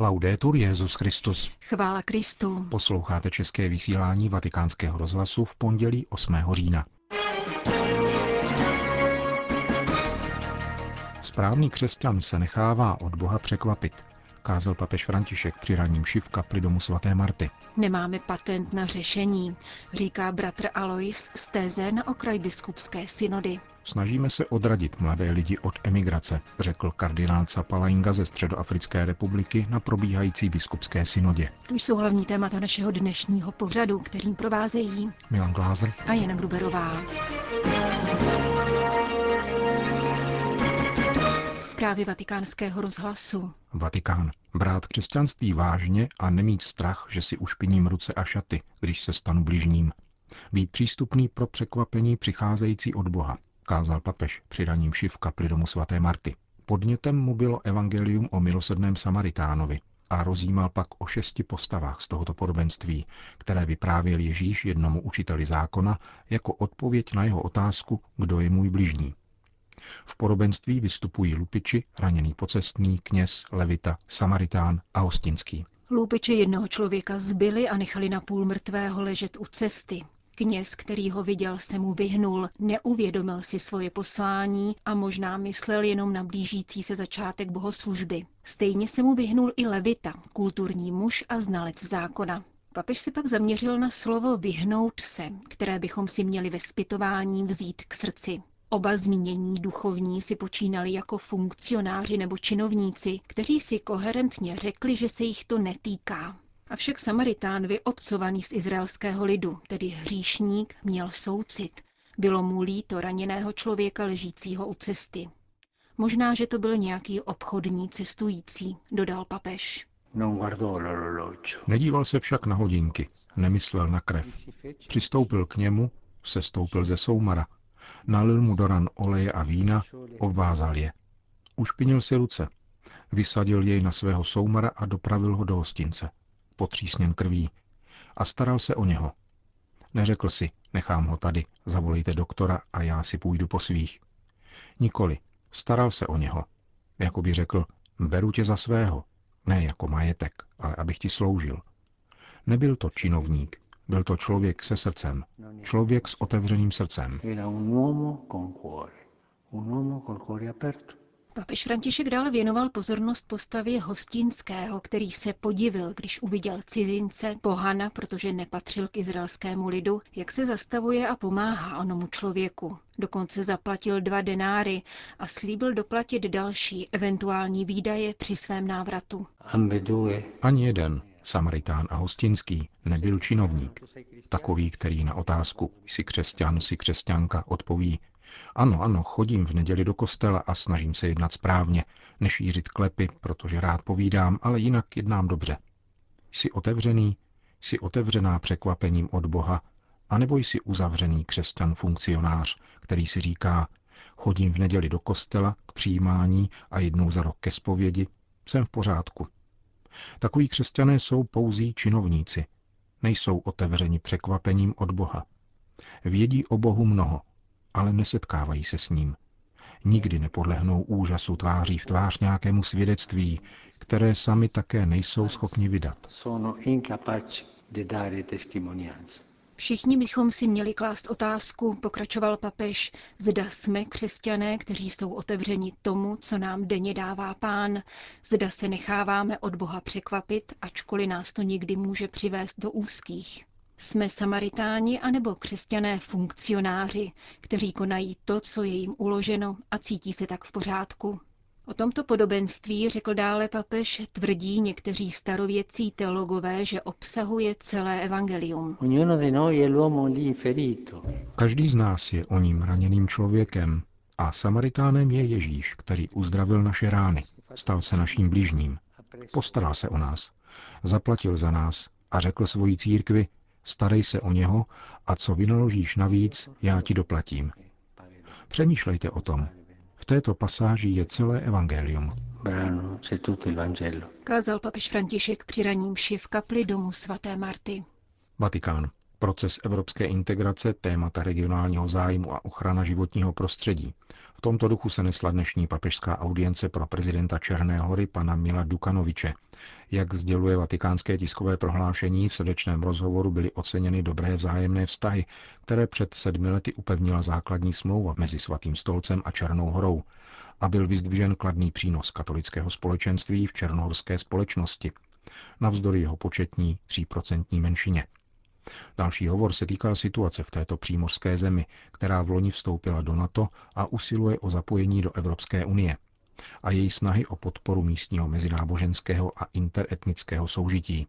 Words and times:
Laudetur 0.00 0.56
Jezus 0.56 0.94
Christus. 0.94 1.50
Chvála 1.62 2.02
Kristu. 2.02 2.66
Posloucháte 2.70 3.30
české 3.30 3.68
vysílání 3.68 4.28
Vatikánského 4.28 4.98
rozhlasu 4.98 5.44
v 5.44 5.56
pondělí 5.56 6.06
8. 6.08 6.36
října. 6.52 6.86
Správný 11.22 11.70
křesťan 11.70 12.20
se 12.20 12.38
nechává 12.38 13.00
od 13.00 13.14
Boha 13.14 13.38
překvapit, 13.38 13.92
kázal 14.42 14.74
papež 14.74 15.04
František 15.04 15.54
při 15.60 15.76
raním 15.76 16.04
šiv 16.04 16.28
kapli 16.28 16.60
domu 16.60 16.80
svaté 16.80 17.14
Marty. 17.14 17.50
Nemáme 17.76 18.18
patent 18.18 18.72
na 18.72 18.86
řešení, 18.86 19.56
říká 19.92 20.32
bratr 20.32 20.68
Alois 20.74 21.30
z 21.34 21.48
téze 21.48 21.92
na 21.92 22.08
okraj 22.08 22.38
biskupské 22.38 23.08
synody. 23.08 23.60
Snažíme 23.84 24.30
se 24.30 24.46
odradit 24.46 25.00
mladé 25.00 25.30
lidi 25.30 25.58
od 25.58 25.74
emigrace, 25.84 26.40
řekl 26.58 26.90
kardinál 26.90 27.46
Capalainga 27.46 28.12
ze 28.12 28.26
Středoafrické 28.26 29.04
republiky 29.04 29.66
na 29.70 29.80
probíhající 29.80 30.48
biskupské 30.48 31.04
synodě. 31.04 31.48
To 31.68 31.74
jsou 31.74 31.96
hlavní 31.96 32.24
témata 32.24 32.60
našeho 32.60 32.90
dnešního 32.90 33.52
pořadu, 33.52 33.98
kterým 33.98 34.34
provázejí 34.34 35.10
Milan 35.30 35.52
Glázer 35.52 35.92
a 36.06 36.12
Jana 36.14 36.34
Gruberová. 36.34 37.02
Zprávy 41.80 42.04
vatikánského 42.04 42.80
rozhlasu. 42.80 43.52
Vatikán. 43.72 44.30
Brát 44.54 44.86
křesťanství 44.86 45.52
vážně 45.52 46.08
a 46.18 46.30
nemít 46.30 46.62
strach, 46.62 47.06
že 47.10 47.22
si 47.22 47.36
ušpiním 47.36 47.86
ruce 47.86 48.14
a 48.14 48.24
šaty, 48.24 48.62
když 48.80 49.02
se 49.02 49.12
stanu 49.12 49.44
bližním. 49.44 49.92
Být 50.52 50.70
přístupný 50.70 51.28
pro 51.28 51.46
překvapení 51.46 52.16
přicházející 52.16 52.94
od 52.94 53.08
Boha, 53.08 53.38
kázal 53.62 54.00
papež 54.00 54.42
při 54.48 54.64
raním 54.64 54.92
šiv 54.92 55.18
kapli 55.18 55.48
domu 55.48 55.66
svaté 55.66 56.00
Marty. 56.00 56.36
Podnětem 56.66 57.16
mu 57.16 57.34
bylo 57.34 57.60
evangelium 57.64 58.28
o 58.30 58.40
milosedném 58.40 58.96
Samaritánovi 58.96 59.80
a 60.10 60.24
rozjímal 60.24 60.68
pak 60.68 60.86
o 60.98 61.06
šesti 61.06 61.42
postavách 61.42 62.00
z 62.00 62.08
tohoto 62.08 62.34
podobenství, 62.34 63.06
které 63.38 63.66
vyprávěl 63.66 64.20
Ježíš 64.20 64.64
jednomu 64.64 65.02
učiteli 65.02 65.44
zákona 65.44 65.98
jako 66.30 66.54
odpověď 66.54 67.12
na 67.14 67.24
jeho 67.24 67.42
otázku, 67.42 68.00
kdo 68.16 68.40
je 68.40 68.50
můj 68.50 68.70
bližní. 68.70 69.14
V 70.04 70.16
podobenství 70.16 70.80
vystupují 70.80 71.34
lupiči, 71.34 71.84
raněný 71.98 72.34
pocestný, 72.34 72.98
kněz, 72.98 73.44
levita, 73.52 73.98
samaritán 74.08 74.80
a 74.94 75.00
hostinský. 75.00 75.64
Lupiči 75.90 76.32
jednoho 76.34 76.68
člověka 76.68 77.18
zbyli 77.18 77.68
a 77.68 77.76
nechali 77.76 78.08
na 78.08 78.20
půl 78.20 78.44
mrtvého 78.44 79.02
ležet 79.02 79.36
u 79.40 79.44
cesty. 79.44 80.04
Kněz, 80.34 80.74
který 80.74 81.10
ho 81.10 81.24
viděl, 81.24 81.58
se 81.58 81.78
mu 81.78 81.94
vyhnul, 81.94 82.48
neuvědomil 82.58 83.42
si 83.42 83.58
svoje 83.58 83.90
poslání 83.90 84.76
a 84.84 84.94
možná 84.94 85.36
myslel 85.36 85.82
jenom 85.82 86.12
na 86.12 86.24
blížící 86.24 86.82
se 86.82 86.96
začátek 86.96 87.50
bohoslužby. 87.50 88.26
Stejně 88.44 88.88
se 88.88 89.02
mu 89.02 89.14
vyhnul 89.14 89.52
i 89.56 89.66
Levita, 89.66 90.14
kulturní 90.32 90.92
muž 90.92 91.24
a 91.28 91.40
znalec 91.40 91.84
zákona. 91.84 92.44
Papež 92.74 92.98
se 92.98 93.10
pak 93.10 93.26
zaměřil 93.26 93.78
na 93.78 93.90
slovo 93.90 94.36
vyhnout 94.36 95.00
se, 95.00 95.30
které 95.48 95.78
bychom 95.78 96.08
si 96.08 96.24
měli 96.24 96.50
ve 96.50 96.60
zpytování 96.60 97.46
vzít 97.46 97.82
k 97.88 97.94
srdci. 97.94 98.42
Oba 98.72 98.96
zmínění 98.96 99.54
duchovní 99.54 100.20
si 100.22 100.36
počínali 100.36 100.92
jako 100.92 101.18
funkcionáři 101.18 102.16
nebo 102.18 102.38
činovníci, 102.38 103.20
kteří 103.26 103.60
si 103.60 103.78
koherentně 103.78 104.56
řekli, 104.56 104.96
že 104.96 105.08
se 105.08 105.24
jich 105.24 105.44
to 105.44 105.58
netýká. 105.58 106.36
Avšak 106.68 106.98
Samaritán, 106.98 107.66
vyobcovaný 107.66 108.42
z 108.42 108.52
izraelského 108.52 109.24
lidu, 109.24 109.58
tedy 109.68 109.86
hříšník, 109.86 110.74
měl 110.84 111.10
soucit. 111.10 111.80
Bylo 112.18 112.42
mu 112.42 112.62
líto 112.62 113.00
raněného 113.00 113.52
člověka 113.52 114.04
ležícího 114.04 114.66
u 114.66 114.74
cesty. 114.74 115.28
Možná, 115.98 116.34
že 116.34 116.46
to 116.46 116.58
byl 116.58 116.76
nějaký 116.76 117.20
obchodní 117.20 117.88
cestující, 117.88 118.76
dodal 118.92 119.24
papež. 119.24 119.86
Nedíval 121.66 122.04
se 122.04 122.20
však 122.20 122.46
na 122.46 122.54
hodinky, 122.56 123.08
nemyslel 123.36 123.88
na 123.88 124.00
krev. 124.00 124.26
Přistoupil 124.88 125.46
k 125.46 125.56
němu, 125.56 125.90
sestoupil 126.24 126.84
ze 126.84 126.96
soumara, 126.96 127.46
nalil 128.06 128.42
mu 128.42 128.54
do 128.54 128.66
ran 128.66 128.88
oleje 128.94 129.32
a 129.32 129.42
vína, 129.42 129.82
obvázal 130.18 130.76
je. 130.76 130.92
Ušpinil 131.56 132.00
si 132.00 132.16
ruce, 132.16 132.48
vysadil 133.12 133.62
jej 133.62 133.82
na 133.82 133.92
svého 133.92 134.24
soumara 134.24 134.70
a 134.76 134.86
dopravil 134.86 135.36
ho 135.36 135.44
do 135.44 135.56
hostince, 135.56 136.10
potřísněn 136.56 137.14
krví, 137.14 137.50
a 138.16 138.24
staral 138.24 138.58
se 138.58 138.74
o 138.74 138.84
něho. 138.84 139.12
Neřekl 139.94 140.30
si, 140.30 140.50
nechám 140.72 141.06
ho 141.06 141.16
tady, 141.16 141.44
zavolejte 141.66 142.14
doktora 142.14 142.60
a 142.72 142.82
já 142.82 143.02
si 143.02 143.18
půjdu 143.18 143.48
po 143.48 143.60
svých. 143.60 144.00
Nikoli, 144.80 145.18
staral 145.50 145.90
se 145.90 146.06
o 146.06 146.16
něho. 146.16 146.44
Jako 146.98 147.22
by 147.22 147.34
řekl, 147.34 147.64
beru 147.98 148.32
tě 148.32 148.44
za 148.44 148.56
svého, 148.56 149.04
ne 149.46 149.64
jako 149.64 149.88
majetek, 149.88 150.32
ale 150.58 150.74
abych 150.74 150.98
ti 150.98 151.08
sloužil. 151.08 151.58
Nebyl 152.46 152.76
to 152.76 152.90
činovník, 152.90 153.60
byl 153.90 154.04
to 154.04 154.16
člověk 154.16 154.62
se 154.62 154.76
srdcem, 154.76 155.24
člověk 155.62 156.08
s 156.08 156.20
otevřeným 156.20 156.72
srdcem. 156.72 157.20
Papež 161.34 161.64
František 161.64 162.08
dále 162.08 162.30
věnoval 162.30 162.68
pozornost 162.68 163.28
postavě 163.28 163.80
hostinského, 163.80 164.80
který 164.80 165.10
se 165.10 165.32
podivil, 165.32 165.94
když 165.96 166.22
uviděl 166.22 166.60
cizince, 166.66 167.36
pohana, 167.40 167.90
protože 167.90 168.32
nepatřil 168.32 168.88
k 168.88 168.96
izraelskému 168.96 169.68
lidu, 169.68 170.00
jak 170.16 170.32
se 170.32 170.46
zastavuje 170.46 171.08
a 171.08 171.16
pomáhá 171.16 171.78
onomu 171.78 172.06
člověku. 172.06 172.78
Dokonce 172.98 173.44
zaplatil 173.44 174.00
dva 174.00 174.20
denáry 174.20 174.82
a 175.18 175.26
slíbil 175.26 175.74
doplatit 175.74 176.22
další 176.22 176.88
eventuální 176.92 177.64
výdaje 177.64 178.14
při 178.14 178.36
svém 178.36 178.66
návratu. 178.66 179.26
Ani 180.42 180.66
jeden, 180.66 181.02
Samaritán 181.22 181.86
a 181.90 181.96
hostinský, 181.96 182.68
nebyl 182.84 183.18
činovník. 183.18 183.80
Takový, 184.28 184.70
který 184.70 185.04
na 185.04 185.14
otázku 185.14 185.72
jsi 185.86 186.04
křesťan, 186.04 186.60
jsi 186.60 186.76
křesťanka, 186.76 187.44
odpoví 187.46 188.00
ano, 188.54 188.82
ano, 188.82 189.02
chodím 189.02 189.46
v 189.46 189.52
neděli 189.52 189.84
do 189.84 189.94
kostela 189.94 190.38
a 190.38 190.54
snažím 190.54 190.94
se 190.94 191.08
jednat 191.08 191.32
správně, 191.32 191.84
nešířit 192.20 192.68
klepy, 192.68 193.08
protože 193.20 193.60
rád 193.60 193.82
povídám, 193.82 194.38
ale 194.42 194.60
jinak 194.60 194.96
jednám 194.96 195.28
dobře. 195.28 195.56
Jsi 196.32 196.50
otevřený, 196.52 197.16
jsi 197.60 197.78
otevřená 197.78 198.38
překvapením 198.38 199.08
od 199.12 199.26
Boha, 199.26 199.62
anebo 200.08 200.36
jsi 200.38 200.60
uzavřený 200.60 201.24
křesťan 201.24 201.74
funkcionář, 201.74 202.56
který 202.80 203.06
si 203.06 203.20
říká, 203.20 203.68
chodím 204.16 204.52
v 204.52 204.58
neděli 204.58 204.88
do 204.88 204.98
kostela 204.98 205.56
k 205.66 205.72
přijímání 205.72 206.50
a 206.70 206.80
jednou 206.80 207.10
za 207.10 207.22
rok 207.22 207.36
ke 207.40 207.50
zpovědi, 207.50 208.06
jsem 208.48 208.64
v 208.64 208.70
pořádku. 208.70 209.28
Takoví 210.18 210.48
křesťané 210.48 210.98
jsou 210.98 211.24
pouzí 211.24 211.74
činovníci, 211.74 212.46
nejsou 213.02 213.38
otevřeni 213.38 213.98
překvapením 213.98 214.74
od 214.76 214.90
Boha. 214.90 215.26
Vědí 216.04 216.46
o 216.46 216.58
Bohu 216.58 216.84
mnoho, 216.84 217.20
ale 217.74 217.92
nesetkávají 217.92 218.64
se 218.64 218.78
s 218.78 218.90
ním. 218.90 219.16
Nikdy 219.84 220.18
nepodlehnou 220.18 220.82
úžasu 220.82 221.36
tváří 221.36 221.78
v 221.78 221.86
tvář 221.86 222.18
nějakému 222.18 222.62
svědectví, 222.62 223.40
které 223.78 224.14
sami 224.14 224.48
také 224.48 224.86
nejsou 224.86 225.28
schopni 225.28 225.68
vydat. 225.68 226.06
Všichni 229.60 229.96
bychom 229.96 230.30
si 230.30 230.46
měli 230.48 230.74
klást 230.74 231.10
otázku, 231.10 231.74
pokračoval 231.74 232.36
papež, 232.36 232.92
zda 233.18 233.50
jsme 233.50 233.84
křesťané, 233.84 234.58
kteří 234.58 234.90
jsou 234.90 235.12
otevřeni 235.12 235.72
tomu, 235.82 236.16
co 236.16 236.38
nám 236.38 236.68
denně 236.68 236.94
dává 236.94 237.34
pán, 237.34 237.82
zda 238.26 238.50
se 238.50 238.68
necháváme 238.68 239.38
od 239.38 239.54
Boha 239.54 239.80
překvapit, 239.80 240.52
ačkoliv 240.62 241.08
nás 241.08 241.32
to 241.32 241.42
někdy 241.42 241.76
může 241.76 242.08
přivést 242.08 242.54
do 242.58 242.70
úzkých. 242.70 243.44
Jsme 243.76 244.08
samaritáni 244.10 245.00
anebo 245.00 245.34
křesťané 245.34 245.98
funkcionáři, 245.98 247.12
kteří 247.40 247.72
konají 247.72 248.16
to, 248.24 248.40
co 248.40 248.62
je 248.62 248.70
jim 248.74 248.94
uloženo 248.98 249.56
a 249.70 249.78
cítí 249.78 250.12
se 250.12 250.26
tak 250.26 250.44
v 250.44 250.52
pořádku. 250.52 251.20
O 251.70 251.74
tomto 251.74 252.04
podobenství, 252.04 252.88
řekl 252.88 253.14
dále 253.14 253.48
papež, 253.48 254.02
tvrdí 254.12 254.60
někteří 254.60 255.10
starověcí 255.10 255.90
teologové, 255.90 256.64
že 256.64 256.80
obsahuje 256.80 257.54
celé 257.58 258.02
evangelium. 258.02 258.76
Každý 261.36 261.68
z 261.68 261.74
nás 261.74 262.12
je 262.12 262.26
o 262.26 262.38
ním 262.38 262.62
raněným 262.62 263.08
člověkem 263.08 263.82
a 264.18 264.32
Samaritánem 264.32 265.10
je 265.10 265.24
Ježíš, 265.24 265.74
který 265.74 266.08
uzdravil 266.08 266.62
naše 266.62 266.90
rány, 266.90 267.24
stal 267.54 267.82
se 267.82 267.96
naším 267.96 268.28
blížním, 268.28 268.78
postaral 269.32 269.74
se 269.74 269.88
o 269.88 269.98
nás, 269.98 270.32
zaplatil 270.82 271.36
za 271.36 271.50
nás 271.50 271.88
a 272.10 272.20
řekl 272.20 272.46
svoji 272.46 272.76
církvi, 272.76 273.26
starej 273.64 274.02
se 274.02 274.20
o 274.20 274.32
něho 274.32 274.66
a 275.06 275.16
co 275.16 275.34
vynaložíš 275.34 275.96
navíc, 275.96 276.48
já 276.62 276.80
ti 276.80 276.94
doplatím. 276.94 277.50
Přemýšlejte 278.48 279.10
o 279.10 279.20
tom. 279.20 279.59
V 280.00 280.04
této 280.04 280.34
pasáži 280.34 280.88
je 280.88 281.06
celé 281.06 281.40
evangelium. 281.40 282.12
Kázal 284.24 284.58
papež 284.58 284.88
František 284.88 285.44
při 285.44 285.62
raním 285.62 285.94
v 286.18 286.26
kapli 286.26 286.64
domu 286.64 286.92
svaté 286.92 287.36
Marty. 287.36 287.84
Vatikán. 288.38 288.90
Proces 289.22 289.58
evropské 289.64 290.04
integrace, 290.04 290.72
témata 290.74 291.22
regionálního 291.22 291.88
zájmu 291.88 292.34
a 292.34 292.44
ochrana 292.44 292.84
životního 292.84 293.32
prostředí. 293.32 293.94
V 294.34 294.40
tomto 294.40 294.68
duchu 294.68 294.88
se 294.88 295.02
nesla 295.02 295.30
dnešní 295.30 295.66
papežská 295.66 296.18
audience 296.18 296.68
pro 296.68 296.86
prezidenta 296.86 297.38
Černé 297.38 297.78
hory 297.78 298.06
pana 298.06 298.36
Mila 298.36 298.64
Dukanoviče. 298.64 299.34
Jak 299.90 300.14
sděluje 300.14 300.56
vatikánské 300.56 301.18
tiskové 301.18 301.56
prohlášení, 301.56 302.28
v 302.28 302.34
srdečném 302.34 302.82
rozhovoru 302.82 303.30
byly 303.30 303.52
oceněny 303.52 304.02
dobré 304.02 304.36
vzájemné 304.36 304.86
vztahy, 304.86 305.26
které 305.62 305.86
před 305.86 306.14
sedmi 306.14 306.50
lety 306.50 306.74
upevnila 306.74 307.22
základní 307.22 307.72
smlouva 307.72 308.14
mezi 308.18 308.38
Svatým 308.38 308.76
stolcem 308.76 309.22
a 309.24 309.30
Černou 309.30 309.70
horou 309.70 310.02
a 310.60 310.68
byl 310.68 310.88
vyzdvižen 310.88 311.34
kladný 311.34 311.70
přínos 311.70 312.10
katolického 312.10 312.70
společenství 312.70 313.46
v 313.46 313.52
černohorské 313.52 314.18
společnosti, 314.18 314.92
navzdory 315.60 316.00
jeho 316.00 316.16
početní 316.16 316.78
3% 316.88 317.60
menšině. 317.60 318.04
Další 318.98 319.28
hovor 319.28 319.52
se 319.52 319.66
týkal 319.66 319.96
situace 319.96 320.42
v 320.42 320.50
této 320.50 320.76
přímořské 320.76 321.38
zemi, 321.38 321.66
která 321.92 322.22
v 322.22 322.30
loni 322.30 322.50
vstoupila 322.50 323.02
do 323.02 323.14
NATO 323.14 323.48
a 323.76 323.86
usiluje 323.86 324.38
o 324.38 324.50
zapojení 324.50 325.02
do 325.02 325.12
Evropské 325.16 325.64
unie 325.64 325.96
a 326.62 326.70
její 326.70 326.90
snahy 326.90 327.26
o 327.26 327.36
podporu 327.36 327.82
místního 327.82 328.28
mezináboženského 328.28 329.42
a 329.42 329.46
interetnického 329.52 330.48
soužití. 330.48 331.06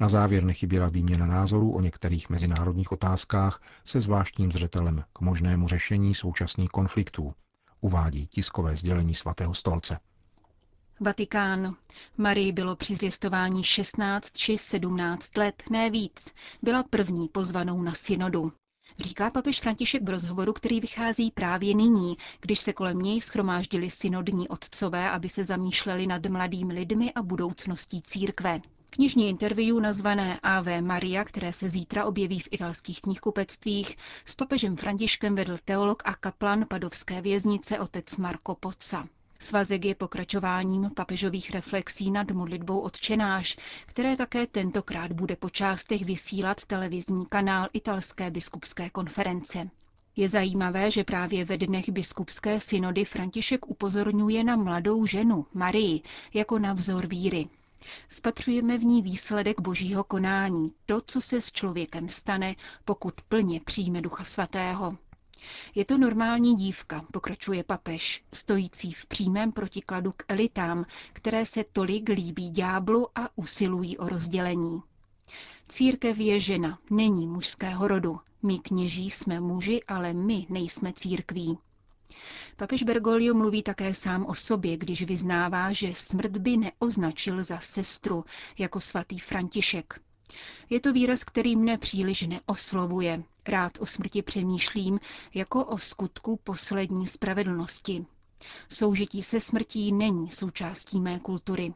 Na 0.00 0.08
závěr 0.08 0.44
nechyběla 0.44 0.88
výměna 0.88 1.26
názorů 1.26 1.72
o 1.74 1.80
některých 1.80 2.30
mezinárodních 2.30 2.92
otázkách 2.92 3.62
se 3.84 4.00
zvláštním 4.00 4.52
zřetelem 4.52 5.04
k 5.12 5.20
možnému 5.20 5.68
řešení 5.68 6.14
současných 6.14 6.68
konfliktů, 6.68 7.34
uvádí 7.80 8.26
tiskové 8.26 8.76
sdělení 8.76 9.14
svatého 9.14 9.54
stolce. 9.54 9.98
Vatikán. 11.00 11.76
Marii 12.16 12.52
bylo 12.52 12.76
při 12.76 12.94
zvěstování 12.96 13.64
16 13.64 14.36
či 14.36 14.58
17 14.58 15.36
let, 15.36 15.62
ne 15.70 15.90
víc. 15.90 16.34
Byla 16.62 16.82
první 16.82 17.28
pozvanou 17.28 17.82
na 17.82 17.92
synodu. 17.94 18.52
Říká 19.00 19.30
papež 19.30 19.60
František 19.60 20.02
v 20.02 20.08
rozhovoru, 20.08 20.52
který 20.52 20.80
vychází 20.80 21.30
právě 21.30 21.74
nyní, 21.74 22.16
když 22.40 22.58
se 22.58 22.72
kolem 22.72 22.98
něj 22.98 23.20
schromáždili 23.20 23.90
synodní 23.90 24.48
otcové, 24.48 25.10
aby 25.10 25.28
se 25.28 25.44
zamýšleli 25.44 26.06
nad 26.06 26.26
mladými 26.26 26.74
lidmi 26.74 27.12
a 27.12 27.22
budoucností 27.22 28.02
církve. 28.02 28.60
Knižní 28.90 29.28
interview 29.28 29.80
nazvané 29.80 30.40
Ave 30.42 30.80
Maria, 30.82 31.24
které 31.24 31.52
se 31.52 31.70
zítra 31.70 32.04
objeví 32.04 32.40
v 32.40 32.48
italských 32.50 33.00
knihkupectvích, 33.00 33.96
s 34.24 34.34
papežem 34.34 34.76
Františkem 34.76 35.34
vedl 35.34 35.56
teolog 35.64 36.02
a 36.06 36.14
kaplan 36.14 36.64
padovské 36.68 37.20
věznice 37.22 37.78
otec 37.78 38.16
Marco 38.16 38.54
Pozza. 38.54 39.04
Svazek 39.44 39.84
je 39.84 39.94
pokračováním 39.94 40.90
papežových 40.94 41.50
reflexí 41.50 42.10
nad 42.10 42.30
modlitbou 42.30 42.78
odčenáš, 42.78 43.56
které 43.86 44.16
také 44.16 44.46
tentokrát 44.46 45.12
bude 45.12 45.36
po 45.36 45.50
částech 45.50 46.04
vysílat 46.04 46.64
televizní 46.64 47.26
kanál 47.26 47.68
Italské 47.72 48.30
biskupské 48.30 48.90
konference. 48.90 49.70
Je 50.16 50.28
zajímavé, 50.28 50.90
že 50.90 51.04
právě 51.04 51.44
ve 51.44 51.56
dnech 51.58 51.88
biskupské 51.88 52.60
synody 52.60 53.04
František 53.04 53.66
upozorňuje 53.70 54.44
na 54.44 54.56
mladou 54.56 55.06
ženu, 55.06 55.46
Marii, 55.54 56.00
jako 56.34 56.58
na 56.58 56.72
vzor 56.72 57.06
víry. 57.06 57.48
Spatřujeme 58.08 58.78
v 58.78 58.84
ní 58.84 59.02
výsledek 59.02 59.60
božího 59.60 60.04
konání, 60.04 60.72
to, 60.86 61.00
co 61.06 61.20
se 61.20 61.40
s 61.40 61.52
člověkem 61.52 62.08
stane, 62.08 62.54
pokud 62.84 63.14
plně 63.20 63.60
přijme 63.60 64.00
Ducha 64.00 64.24
Svatého. 64.24 64.92
Je 65.74 65.84
to 65.84 65.98
normální 65.98 66.54
dívka, 66.54 67.04
pokračuje 67.12 67.64
papež, 67.64 68.24
stojící 68.32 68.92
v 68.92 69.06
přímém 69.06 69.52
protikladu 69.52 70.12
k 70.16 70.24
elitám, 70.28 70.86
které 71.12 71.46
se 71.46 71.64
tolik 71.72 72.08
líbí 72.08 72.50
ďáblu 72.50 73.08
a 73.14 73.28
usilují 73.36 73.98
o 73.98 74.08
rozdělení. 74.08 74.82
Církev 75.68 76.18
je 76.18 76.40
žena, 76.40 76.78
není 76.90 77.26
mužského 77.26 77.88
rodu. 77.88 78.20
My 78.42 78.58
kněží 78.58 79.10
jsme 79.10 79.40
muži, 79.40 79.80
ale 79.88 80.12
my 80.12 80.46
nejsme 80.48 80.92
církví. 80.92 81.58
Papež 82.56 82.82
Bergoglio 82.82 83.34
mluví 83.34 83.62
také 83.62 83.94
sám 83.94 84.26
o 84.26 84.34
sobě, 84.34 84.76
když 84.76 85.02
vyznává, 85.02 85.72
že 85.72 85.94
smrt 85.94 86.36
by 86.36 86.56
neoznačil 86.56 87.44
za 87.44 87.58
sestru, 87.58 88.24
jako 88.58 88.80
svatý 88.80 89.18
František. 89.18 90.00
Je 90.70 90.80
to 90.80 90.92
výraz, 90.92 91.24
který 91.24 91.56
mne 91.56 91.78
příliš 91.78 92.22
neoslovuje. 92.22 93.22
Rád 93.48 93.72
o 93.80 93.86
smrti 93.86 94.22
přemýšlím 94.22 95.00
jako 95.34 95.64
o 95.64 95.78
skutku 95.78 96.40
poslední 96.44 97.06
spravedlnosti. 97.06 98.06
Soužití 98.68 99.22
se 99.22 99.40
smrtí 99.40 99.92
není 99.92 100.30
součástí 100.30 101.00
mé 101.00 101.18
kultury. 101.20 101.74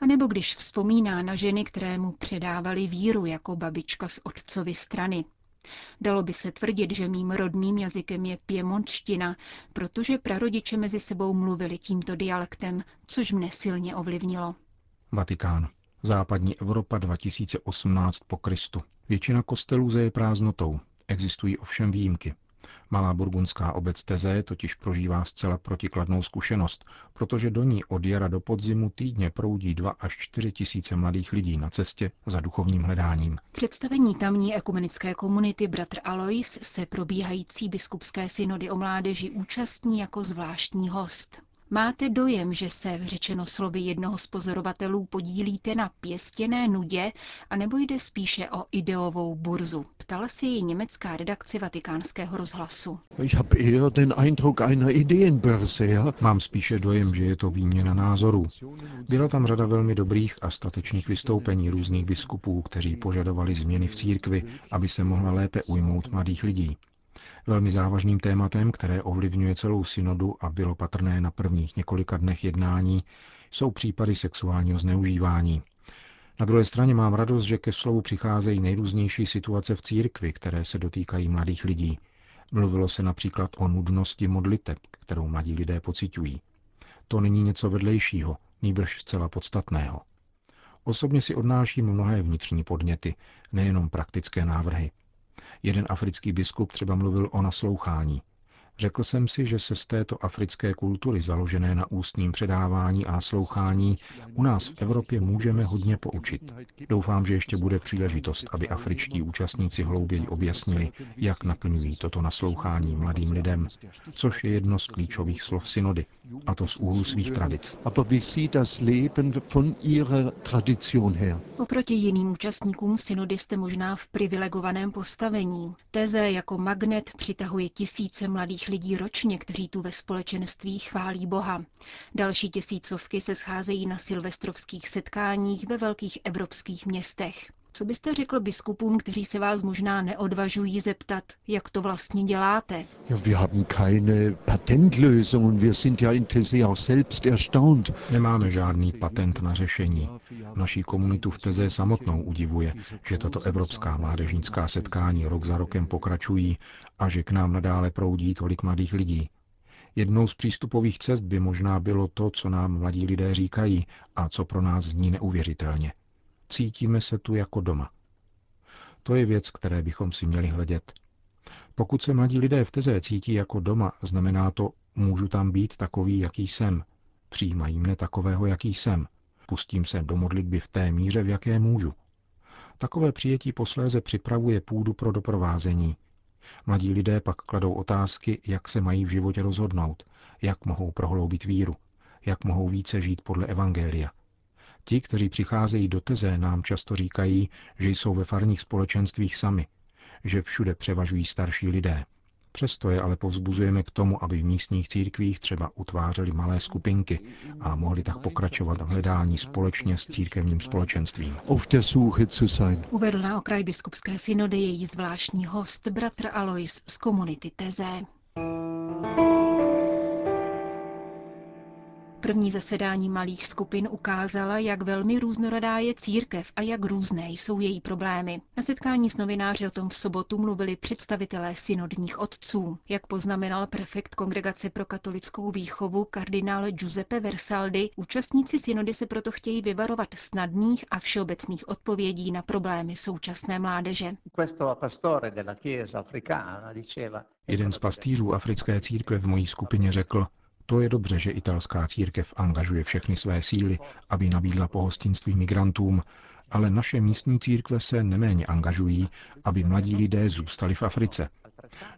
A 0.00 0.06
nebo 0.06 0.26
když 0.26 0.56
vzpomíná 0.56 1.22
na 1.22 1.34
ženy, 1.34 1.64
které 1.64 1.98
mu 1.98 2.12
předávali 2.12 2.86
víru 2.86 3.26
jako 3.26 3.56
babička 3.56 4.08
z 4.08 4.20
otcovy 4.22 4.74
strany. 4.74 5.24
Dalo 6.00 6.22
by 6.22 6.32
se 6.32 6.52
tvrdit, 6.52 6.94
že 6.94 7.08
mým 7.08 7.30
rodným 7.30 7.78
jazykem 7.78 8.26
je 8.26 8.36
piemontština, 8.46 9.36
protože 9.72 10.18
prarodiče 10.18 10.76
mezi 10.76 11.00
sebou 11.00 11.34
mluvili 11.34 11.78
tímto 11.78 12.16
dialektem, 12.16 12.84
což 13.06 13.32
mne 13.32 13.50
silně 13.50 13.96
ovlivnilo. 13.96 14.54
Vatikán. 15.12 15.68
Západní 16.04 16.56
Evropa 16.60 16.98
2018 16.98 18.18
po 18.26 18.36
Kristu. 18.36 18.82
Většina 19.08 19.42
kostelů 19.42 19.90
zeje 19.90 20.10
prázdnotou. 20.10 20.80
Existují 21.08 21.58
ovšem 21.58 21.90
výjimky. 21.90 22.34
Malá 22.90 23.14
burgundská 23.14 23.72
obec 23.72 24.04
Teze 24.04 24.42
totiž 24.42 24.74
prožívá 24.74 25.24
zcela 25.24 25.58
protikladnou 25.58 26.22
zkušenost, 26.22 26.84
protože 27.12 27.50
do 27.50 27.64
ní 27.64 27.84
od 27.84 28.06
jara 28.06 28.28
do 28.28 28.40
podzimu 28.40 28.90
týdně 28.90 29.30
proudí 29.30 29.74
2 29.74 29.90
až 29.90 30.16
4 30.18 30.52
tisíce 30.52 30.96
mladých 30.96 31.32
lidí 31.32 31.56
na 31.56 31.70
cestě 31.70 32.10
za 32.26 32.40
duchovním 32.40 32.82
hledáním. 32.82 33.38
Představení 33.52 34.14
tamní 34.14 34.54
ekumenické 34.56 35.14
komunity 35.14 35.68
Bratr 35.68 35.98
Alois 36.04 36.58
se 36.62 36.86
probíhající 36.86 37.68
biskupské 37.68 38.28
synody 38.28 38.70
o 38.70 38.76
mládeži 38.76 39.30
účastní 39.30 39.98
jako 39.98 40.24
zvláštní 40.24 40.88
host. 40.88 41.42
Máte 41.74 42.08
dojem, 42.08 42.54
že 42.54 42.70
se, 42.70 42.98
řečeno 43.02 43.46
slovy 43.46 43.80
jednoho 43.80 44.18
z 44.18 44.26
pozorovatelů, 44.26 45.04
podílíte 45.04 45.74
na 45.74 45.90
pěstěné 46.00 46.68
nudě, 46.68 47.12
anebo 47.50 47.76
jde 47.76 48.00
spíše 48.00 48.50
o 48.50 48.64
ideovou 48.72 49.34
burzu? 49.34 49.86
Ptala 49.96 50.28
si 50.28 50.46
ji 50.46 50.62
německá 50.62 51.16
redakce 51.16 51.58
vatikánského 51.58 52.36
rozhlasu. 52.36 52.98
Mám 56.20 56.40
spíše 56.40 56.78
dojem, 56.78 57.14
že 57.14 57.24
je 57.24 57.36
to 57.36 57.50
výměna 57.50 57.94
názorů. 57.94 58.46
Byla 59.08 59.28
tam 59.28 59.46
řada 59.46 59.66
velmi 59.66 59.94
dobrých 59.94 60.34
a 60.42 60.50
statečných 60.50 61.08
vystoupení 61.08 61.70
různých 61.70 62.04
biskupů, 62.04 62.62
kteří 62.62 62.96
požadovali 62.96 63.54
změny 63.54 63.86
v 63.86 63.94
církvi, 63.94 64.44
aby 64.70 64.88
se 64.88 65.04
mohla 65.04 65.30
lépe 65.30 65.62
ujmout 65.62 66.12
mladých 66.12 66.42
lidí. 66.42 66.76
Velmi 67.46 67.70
závažným 67.70 68.20
tématem, 68.20 68.72
které 68.72 69.02
ovlivňuje 69.02 69.54
celou 69.54 69.84
synodu 69.84 70.44
a 70.44 70.50
bylo 70.50 70.74
patrné 70.74 71.20
na 71.20 71.30
prvních 71.30 71.76
několika 71.76 72.16
dnech 72.16 72.44
jednání, 72.44 73.04
jsou 73.50 73.70
případy 73.70 74.14
sexuálního 74.14 74.78
zneužívání. 74.78 75.62
Na 76.40 76.46
druhé 76.46 76.64
straně 76.64 76.94
mám 76.94 77.14
radost, 77.14 77.42
že 77.42 77.58
ke 77.58 77.72
slovu 77.72 78.00
přicházejí 78.00 78.60
nejrůznější 78.60 79.26
situace 79.26 79.74
v 79.74 79.82
církvi, 79.82 80.32
které 80.32 80.64
se 80.64 80.78
dotýkají 80.78 81.28
mladých 81.28 81.64
lidí. 81.64 81.98
Mluvilo 82.52 82.88
se 82.88 83.02
například 83.02 83.50
o 83.56 83.68
nudnosti 83.68 84.28
modliteb, 84.28 84.78
kterou 84.90 85.28
mladí 85.28 85.54
lidé 85.54 85.80
pociťují. 85.80 86.40
To 87.08 87.20
není 87.20 87.42
něco 87.42 87.70
vedlejšího, 87.70 88.36
nýbrž 88.62 89.00
zcela 89.00 89.28
podstatného. 89.28 90.00
Osobně 90.84 91.20
si 91.20 91.34
odnáším 91.34 91.86
mnohé 91.86 92.22
vnitřní 92.22 92.64
podněty, 92.64 93.14
nejenom 93.52 93.90
praktické 93.90 94.44
návrhy. 94.44 94.90
Jeden 95.62 95.86
africký 95.88 96.32
biskup 96.32 96.72
třeba 96.72 96.94
mluvil 96.94 97.28
o 97.32 97.42
naslouchání. 97.42 98.22
Řekl 98.78 99.04
jsem 99.04 99.28
si, 99.28 99.46
že 99.46 99.58
se 99.58 99.74
z 99.74 99.86
této 99.86 100.24
africké 100.24 100.74
kultury 100.74 101.20
založené 101.20 101.74
na 101.74 101.90
ústním 101.90 102.32
předávání 102.32 103.06
a 103.06 103.12
naslouchání 103.12 103.98
u 104.34 104.42
nás 104.42 104.66
v 104.68 104.82
Evropě 104.82 105.20
můžeme 105.20 105.64
hodně 105.64 105.96
poučit. 105.96 106.54
Doufám, 106.88 107.26
že 107.26 107.34
ještě 107.34 107.56
bude 107.56 107.78
příležitost, 107.78 108.46
aby 108.52 108.68
afričtí 108.68 109.22
účastníci 109.22 109.82
hlouběji 109.82 110.26
objasnili, 110.28 110.92
jak 111.16 111.44
naplňují 111.44 111.96
toto 111.96 112.22
naslouchání 112.22 112.96
mladým 112.96 113.30
lidem, 113.30 113.68
což 114.12 114.44
je 114.44 114.50
jedno 114.50 114.78
z 114.78 114.86
klíčových 114.86 115.42
slov 115.42 115.70
synody, 115.70 116.06
a 116.46 116.54
to 116.54 116.66
z 116.66 116.76
úhlu 116.76 117.04
svých 117.04 117.30
tradic. 117.30 117.76
Oproti 121.56 121.94
jiným 121.94 122.30
účastníkům 122.32 122.98
synody 122.98 123.38
jste 123.38 123.56
možná 123.56 123.96
v 123.96 124.06
privilegovaném 124.06 124.92
postavení. 124.92 125.74
Teze 125.90 126.30
jako 126.30 126.58
magnet 126.58 127.10
přitahuje 127.16 127.68
tisíce 127.68 128.28
mladých 128.28 128.61
lidí 128.68 128.96
ročně, 128.96 129.38
kteří 129.38 129.68
tu 129.68 129.80
ve 129.82 129.92
společenství 129.92 130.78
chválí 130.78 131.26
Boha. 131.26 131.64
Další 132.14 132.50
tisícovky 132.50 133.20
se 133.20 133.34
scházejí 133.34 133.86
na 133.86 133.98
silvestrovských 133.98 134.88
setkáních 134.88 135.66
ve 135.66 135.76
velkých 135.76 136.18
evropských 136.24 136.86
městech. 136.86 137.52
Co 137.74 137.84
byste 137.84 138.14
řekl 138.14 138.40
biskupům, 138.40 138.98
kteří 138.98 139.24
se 139.24 139.38
vás 139.38 139.62
možná 139.62 140.02
neodvažují 140.02 140.80
zeptat, 140.80 141.24
jak 141.48 141.70
to 141.70 141.82
vlastně 141.82 142.22
děláte? 142.22 142.84
Ja, 143.08 143.16
wir 143.16 143.36
haben 143.36 143.64
keine 143.64 144.30
Patentlösung 144.44 145.60
wir 145.60 145.74
sind 145.74 146.02
ja 146.02 146.12
in 146.12 146.24
Tese 146.24 146.56
auch 146.66 146.78
selbst 146.78 147.26
erstaunt. 147.26 147.90
Nemáme 148.10 148.50
žádný 148.50 148.92
patent 148.92 149.42
na 149.42 149.54
řešení. 149.54 150.08
Naší 150.56 150.82
komunitu 150.82 151.30
v 151.30 151.38
Teze 151.38 151.70
samotnou 151.70 152.22
udivuje, 152.22 152.74
že 153.06 153.18
tato 153.18 153.40
evropská 153.40 153.96
mládežnická 153.96 154.68
setkání 154.68 155.26
rok 155.26 155.44
za 155.44 155.56
rokem 155.56 155.86
pokračují 155.86 156.58
a 156.98 157.08
že 157.08 157.22
k 157.22 157.30
nám 157.30 157.52
nadále 157.52 157.90
proudí 157.90 158.34
tolik 158.34 158.62
mladých 158.62 158.92
lidí. 158.92 159.28
Jednou 159.96 160.26
z 160.26 160.34
přístupových 160.34 160.98
cest 160.98 161.24
by 161.24 161.40
možná 161.40 161.80
bylo 161.80 162.08
to, 162.08 162.30
co 162.30 162.48
nám 162.48 162.78
mladí 162.78 163.06
lidé 163.06 163.34
říkají 163.34 163.86
a 164.16 164.28
co 164.28 164.44
pro 164.44 164.62
nás 164.62 164.84
zní 164.84 165.10
neuvěřitelně. 165.10 165.92
Cítíme 166.52 167.00
se 167.00 167.18
tu 167.18 167.34
jako 167.34 167.60
doma. 167.60 167.90
To 169.02 169.14
je 169.14 169.26
věc, 169.26 169.50
které 169.50 169.82
bychom 169.82 170.12
si 170.12 170.26
měli 170.26 170.48
hledět. 170.48 170.92
Pokud 171.74 172.02
se 172.02 172.14
mladí 172.14 172.38
lidé 172.38 172.64
v 172.64 172.70
Teze 172.70 173.00
cítí 173.00 173.32
jako 173.32 173.60
doma, 173.60 173.92
znamená 174.02 174.50
to, 174.50 174.70
můžu 174.94 175.28
tam 175.28 175.50
být 175.50 175.76
takový, 175.76 176.18
jaký 176.18 176.48
jsem. 176.48 176.84
Přijímají 177.28 177.78
mne 177.78 177.96
takového, 177.96 178.46
jaký 178.46 178.74
jsem. 178.74 179.06
Pustím 179.46 179.84
se 179.84 180.02
do 180.02 180.16
modlitby 180.16 180.60
v 180.60 180.68
té 180.68 180.92
míře, 180.92 181.22
v 181.22 181.28
jaké 181.28 181.58
můžu. 181.58 181.94
Takové 182.78 183.12
přijetí 183.12 183.52
posléze 183.52 184.00
připravuje 184.00 184.60
půdu 184.60 184.92
pro 184.92 185.12
doprovázení. 185.12 185.96
Mladí 186.66 186.92
lidé 186.92 187.20
pak 187.20 187.36
kladou 187.36 187.72
otázky, 187.72 188.40
jak 188.46 188.68
se 188.68 188.80
mají 188.80 189.04
v 189.04 189.10
životě 189.10 189.42
rozhodnout, 189.42 190.02
jak 190.42 190.64
mohou 190.64 190.90
prohloubit 190.90 191.44
víru, 191.44 191.76
jak 192.26 192.44
mohou 192.44 192.68
více 192.68 193.00
žít 193.00 193.22
podle 193.22 193.46
Evangelia. 193.46 194.10
Ti, 194.84 195.00
kteří 195.00 195.28
přicházejí 195.28 195.88
do 195.88 196.00
teze, 196.00 196.38
nám 196.38 196.62
často 196.62 196.96
říkají, 196.96 197.50
že 197.78 197.88
jsou 197.90 198.14
ve 198.14 198.24
farních 198.24 198.60
společenstvích 198.60 199.36
sami, 199.36 199.66
že 200.24 200.42
všude 200.42 200.74
převažují 200.74 201.24
starší 201.24 201.68
lidé. 201.68 202.04
Přesto 202.52 202.90
je 202.90 203.00
ale 203.00 203.16
povzbuzujeme 203.16 203.82
k 203.82 203.90
tomu, 203.90 204.24
aby 204.24 204.38
v 204.38 204.44
místních 204.44 204.88
církvích 204.88 205.40
třeba 205.40 205.70
utvářeli 205.74 206.32
malé 206.32 206.60
skupinky 206.60 207.20
a 207.60 207.76
mohli 207.76 208.02
tak 208.02 208.18
pokračovat 208.18 208.80
v 208.80 208.88
hledání 208.88 209.38
společně 209.38 209.98
s 209.98 210.06
církevním 210.06 210.60
společenstvím. 210.60 211.36
Auf 211.48 211.66
der 211.66 211.82
Suche 211.82 212.26
zu 212.26 212.48
sein. 212.48 212.84
Uvedl 212.90 213.18
na 213.18 213.38
okraj 213.38 213.64
biskupské 213.64 214.18
synody 214.18 214.56
její 214.56 214.86
zvláštní 214.86 215.46
host, 215.46 215.88
bratr 215.88 216.28
Alois 216.32 216.82
z 216.86 216.96
komunity 216.98 217.50
Teze. 217.56 218.02
První 222.22 222.50
zasedání 222.50 223.08
malých 223.08 223.46
skupin 223.46 223.88
ukázala, 223.90 224.58
jak 224.58 224.82
velmi 224.82 225.18
různorodá 225.18 225.78
je 225.78 225.94
církev 225.94 226.52
a 226.56 226.62
jak 226.62 226.84
různé 226.84 227.30
jsou 227.30 227.60
její 227.60 227.80
problémy. 227.80 228.40
Na 228.56 228.62
setkání 228.62 229.10
s 229.10 229.16
novináři 229.16 229.66
o 229.66 229.70
tom 229.70 229.88
v 229.88 229.94
sobotu 229.94 230.38
mluvili 230.38 230.76
představitelé 230.76 231.54
synodních 231.54 232.18
otců. 232.18 232.78
Jak 232.88 233.06
poznamenal 233.06 233.66
prefekt 233.66 234.14
Kongregace 234.14 234.70
pro 234.70 234.84
katolickou 234.84 235.50
výchovu 235.50 236.06
kardinál 236.10 236.70
Giuseppe 236.70 237.20
Versaldi, 237.20 237.90
účastníci 237.96 238.58
synody 238.58 238.94
se 238.94 239.06
proto 239.06 239.30
chtějí 239.32 239.62
vyvarovat 239.62 240.08
snadných 240.14 240.84
a 240.90 240.98
všeobecných 240.98 241.68
odpovědí 241.68 242.32
na 242.32 242.42
problémy 242.42 242.96
současné 242.96 243.58
mládeže. 243.58 244.16
Jeden 247.46 247.72
z 247.72 247.78
pastýřů 247.78 248.34
africké 248.34 248.80
církve 248.80 249.18
v 249.18 249.26
mojí 249.26 249.46
skupině 249.46 249.92
řekl, 249.92 250.26
to 250.66 250.80
je 250.80 250.88
dobře, 250.88 251.18
že 251.18 251.30
italská 251.30 251.88
církev 251.88 252.34
angažuje 252.36 252.84
všechny 252.84 253.16
své 253.16 253.42
síly, 253.42 253.78
aby 254.10 254.30
nabídla 254.30 254.68
pohostinství 254.68 255.34
migrantům, 255.36 256.02
ale 256.50 256.70
naše 256.70 257.00
místní 257.00 257.40
církve 257.40 257.80
se 257.80 258.02
neméně 258.02 258.46
angažují, 258.46 259.08
aby 259.44 259.64
mladí 259.64 259.96
lidé 259.96 260.28
zůstali 260.28 260.74
v 260.74 260.82
Africe. 260.82 261.28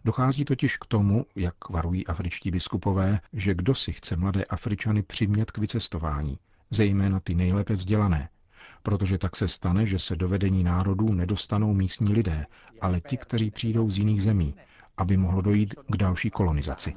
Dochází 0.05 0.45
totiž 0.45 0.77
k 0.77 0.85
tomu, 0.85 1.25
jak 1.35 1.69
varují 1.69 2.07
afričtí 2.07 2.51
biskupové, 2.51 3.19
že 3.33 3.53
kdo 3.55 3.75
si 3.75 3.93
chce 3.93 4.15
mladé 4.15 4.43
Afričany 4.43 5.03
přimět 5.03 5.51
k 5.51 5.57
vycestování, 5.57 6.37
zejména 6.71 7.19
ty 7.19 7.35
nejlépe 7.35 7.73
vzdělané, 7.73 8.29
protože 8.83 9.17
tak 9.17 9.35
se 9.35 9.47
stane, 9.47 9.85
že 9.85 9.99
se 9.99 10.15
do 10.15 10.27
vedení 10.27 10.63
národů 10.63 11.13
nedostanou 11.13 11.73
místní 11.73 12.13
lidé, 12.13 12.45
ale 12.81 13.01
ti, 13.01 13.17
kteří 13.17 13.51
přijdou 13.51 13.89
z 13.89 13.97
jiných 13.97 14.23
zemí, 14.23 14.55
aby 14.97 15.17
mohlo 15.17 15.41
dojít 15.41 15.75
k 15.87 15.97
další 15.97 16.29
kolonizaci. 16.29 16.95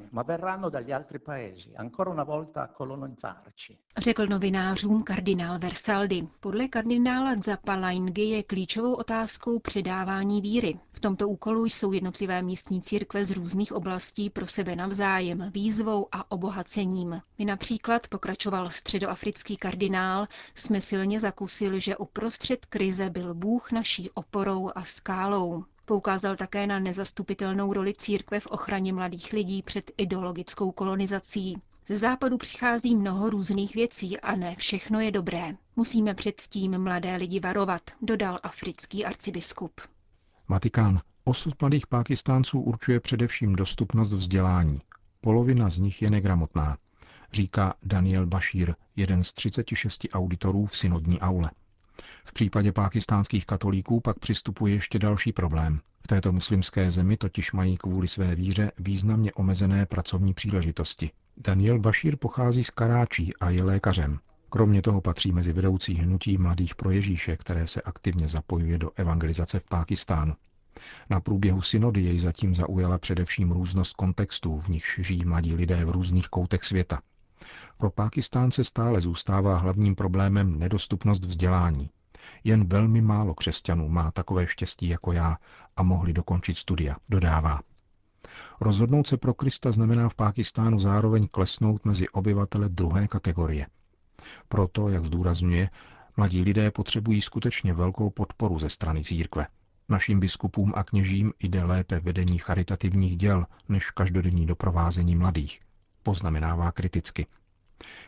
Řekl 3.98 4.26
novinářům 4.26 5.02
kardinál 5.02 5.58
Versaldi. 5.58 6.28
Podle 6.40 6.68
kardinála 6.68 7.34
Zapalaingy 7.44 8.22
je 8.22 8.42
klíčovou 8.42 8.92
otázkou 8.94 9.58
předávání 9.58 10.40
víry. 10.40 10.74
V 10.92 11.00
tomto 11.00 11.28
úkolu 11.28 11.64
jsou 11.66 11.92
jednotlivé 11.92 12.42
místní 12.42 12.82
církve 12.82 13.24
z 13.24 13.30
různých 13.30 13.72
oblastí 13.72 14.30
pro 14.30 14.46
sebe 14.46 14.76
navzájem 14.76 15.50
výzvou 15.54 16.06
a 16.12 16.30
obohacením. 16.30 17.20
My 17.38 17.44
například, 17.44 18.08
pokračoval 18.08 18.70
středoafrický 18.70 19.56
kardinál, 19.56 20.26
jsme 20.54 20.80
silně 20.80 21.20
zakusili, 21.20 21.80
že 21.80 21.96
uprostřed 21.96 22.66
krize 22.66 23.10
byl 23.10 23.34
Bůh 23.34 23.72
naší 23.72 24.10
oporou 24.10 24.70
a 24.74 24.84
skálou. 24.84 25.64
Poukázal 25.88 26.36
také 26.36 26.66
na 26.66 26.78
nezastupitelnou 26.78 27.72
roli 27.72 27.92
církve 27.94 28.40
v 28.40 28.46
ochraně 28.46 28.92
mladých 28.92 29.32
lidí 29.32 29.62
před 29.62 29.90
ideologickou 29.96 30.72
kolonizací. 30.72 31.62
Ze 31.86 31.96
západu 31.96 32.38
přichází 32.38 32.94
mnoho 32.94 33.30
různých 33.30 33.74
věcí 33.74 34.20
a 34.20 34.36
ne 34.36 34.54
všechno 34.58 35.00
je 35.00 35.10
dobré. 35.10 35.54
Musíme 35.76 36.14
předtím 36.14 36.78
mladé 36.78 37.16
lidi 37.16 37.40
varovat, 37.40 37.82
dodal 38.02 38.38
africký 38.42 39.04
arcibiskup. 39.04 39.80
Vatikán. 40.48 41.00
Osud 41.24 41.60
mladých 41.60 41.86
Pákistánců 41.86 42.60
určuje 42.60 43.00
především 43.00 43.56
dostupnost 43.56 44.12
vzdělání. 44.12 44.80
Polovina 45.20 45.70
z 45.70 45.78
nich 45.78 46.02
je 46.02 46.10
negramotná, 46.10 46.76
říká 47.32 47.74
Daniel 47.82 48.26
Bashir, 48.26 48.74
jeden 48.96 49.24
z 49.24 49.32
36 49.32 50.06
auditorů 50.12 50.66
v 50.66 50.76
synodní 50.76 51.20
aule. 51.20 51.50
V 52.24 52.32
případě 52.32 52.72
pákistánských 52.72 53.46
katolíků 53.46 54.00
pak 54.00 54.18
přistupuje 54.18 54.72
ještě 54.72 54.98
další 54.98 55.32
problém. 55.32 55.80
V 56.04 56.06
této 56.06 56.32
muslimské 56.32 56.90
zemi 56.90 57.16
totiž 57.16 57.52
mají 57.52 57.76
kvůli 57.76 58.08
své 58.08 58.34
víře 58.34 58.72
významně 58.78 59.32
omezené 59.32 59.86
pracovní 59.86 60.34
příležitosti. 60.34 61.10
Daniel 61.36 61.78
Bashir 61.78 62.16
pochází 62.16 62.64
z 62.64 62.70
Karáčí 62.70 63.36
a 63.36 63.50
je 63.50 63.62
lékařem. 63.62 64.18
Kromě 64.50 64.82
toho 64.82 65.00
patří 65.00 65.32
mezi 65.32 65.52
vedoucí 65.52 65.94
hnutí 65.94 66.38
mladých 66.38 66.74
pro 66.74 66.90
Ježíše, 66.90 67.36
které 67.36 67.66
se 67.66 67.82
aktivně 67.82 68.28
zapojuje 68.28 68.78
do 68.78 68.90
evangelizace 68.96 69.60
v 69.60 69.64
Pákistánu. 69.64 70.34
Na 71.10 71.20
průběhu 71.20 71.62
synody 71.62 72.00
jej 72.00 72.18
zatím 72.18 72.54
zaujala 72.54 72.98
především 72.98 73.52
různost 73.52 73.92
kontextů, 73.96 74.60
v 74.60 74.68
nichž 74.68 75.00
žijí 75.02 75.24
mladí 75.24 75.54
lidé 75.54 75.84
v 75.84 75.90
různých 75.90 76.28
koutech 76.28 76.64
světa. 76.64 77.00
Pro 77.78 77.90
Pákistánce 77.90 78.64
stále 78.64 79.00
zůstává 79.00 79.58
hlavním 79.58 79.94
problémem 79.94 80.58
nedostupnost 80.58 81.24
vzdělání. 81.24 81.90
Jen 82.44 82.68
velmi 82.68 83.00
málo 83.00 83.34
křesťanů 83.34 83.88
má 83.88 84.10
takové 84.10 84.46
štěstí 84.46 84.88
jako 84.88 85.12
já 85.12 85.36
a 85.76 85.82
mohli 85.82 86.12
dokončit 86.12 86.58
studia, 86.58 86.96
dodává. 87.08 87.60
Rozhodnout 88.60 89.06
se 89.06 89.16
pro 89.16 89.34
Krista 89.34 89.72
znamená 89.72 90.08
v 90.08 90.14
Pákistánu 90.14 90.78
zároveň 90.78 91.28
klesnout 91.28 91.84
mezi 91.84 92.08
obyvatele 92.08 92.68
druhé 92.68 93.08
kategorie. 93.08 93.66
Proto, 94.48 94.88
jak 94.88 95.04
zdůrazňuje, 95.04 95.70
mladí 96.16 96.42
lidé 96.42 96.70
potřebují 96.70 97.20
skutečně 97.20 97.74
velkou 97.74 98.10
podporu 98.10 98.58
ze 98.58 98.68
strany 98.68 99.04
církve. 99.04 99.46
Našim 99.88 100.20
biskupům 100.20 100.72
a 100.76 100.84
kněžím 100.84 101.32
jde 101.40 101.64
lépe 101.64 102.00
vedení 102.00 102.38
charitativních 102.38 103.16
děl 103.16 103.46
než 103.68 103.90
každodenní 103.90 104.46
doprovázení 104.46 105.16
mladých, 105.16 105.60
poznamenává 106.02 106.72
kriticky. 106.72 107.26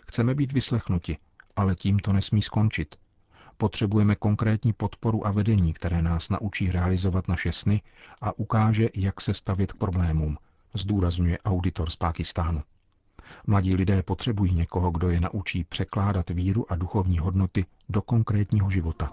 Chceme 0.09 0.35
být 0.35 0.53
vyslechnuti, 0.53 1.19
ale 1.57 1.75
tím 1.75 1.99
to 1.99 2.12
nesmí 2.12 2.43
skončit. 2.43 2.97
Potřebujeme 3.57 4.17
konkrétní 4.17 4.73
podporu 4.73 5.27
a 5.27 5.33
vedení, 5.33 5.73
které 5.73 6.03
nás 6.03 6.31
naučí 6.31 6.71
realizovat 6.71 7.29
naše 7.29 7.53
sny 7.53 7.83
a 8.21 8.39
ukáže, 8.39 8.89
jak 8.95 9.21
se 9.21 9.35
stavět 9.35 9.73
k 9.73 9.77
problémům, 9.77 10.39
zdůrazňuje 10.75 11.39
auditor 11.39 11.91
z 11.91 11.97
Pákistánu. 11.97 12.62
Mladí 13.47 13.75
lidé 13.75 14.03
potřebují 14.03 14.55
někoho, 14.55 14.91
kdo 14.91 15.11
je 15.11 15.21
naučí 15.21 15.65
překládat 15.65 16.31
víru 16.31 16.73
a 16.73 16.77
duchovní 16.77 17.19
hodnoty 17.19 17.67
do 17.89 18.03
konkrétního 18.03 18.71
života. 18.71 19.12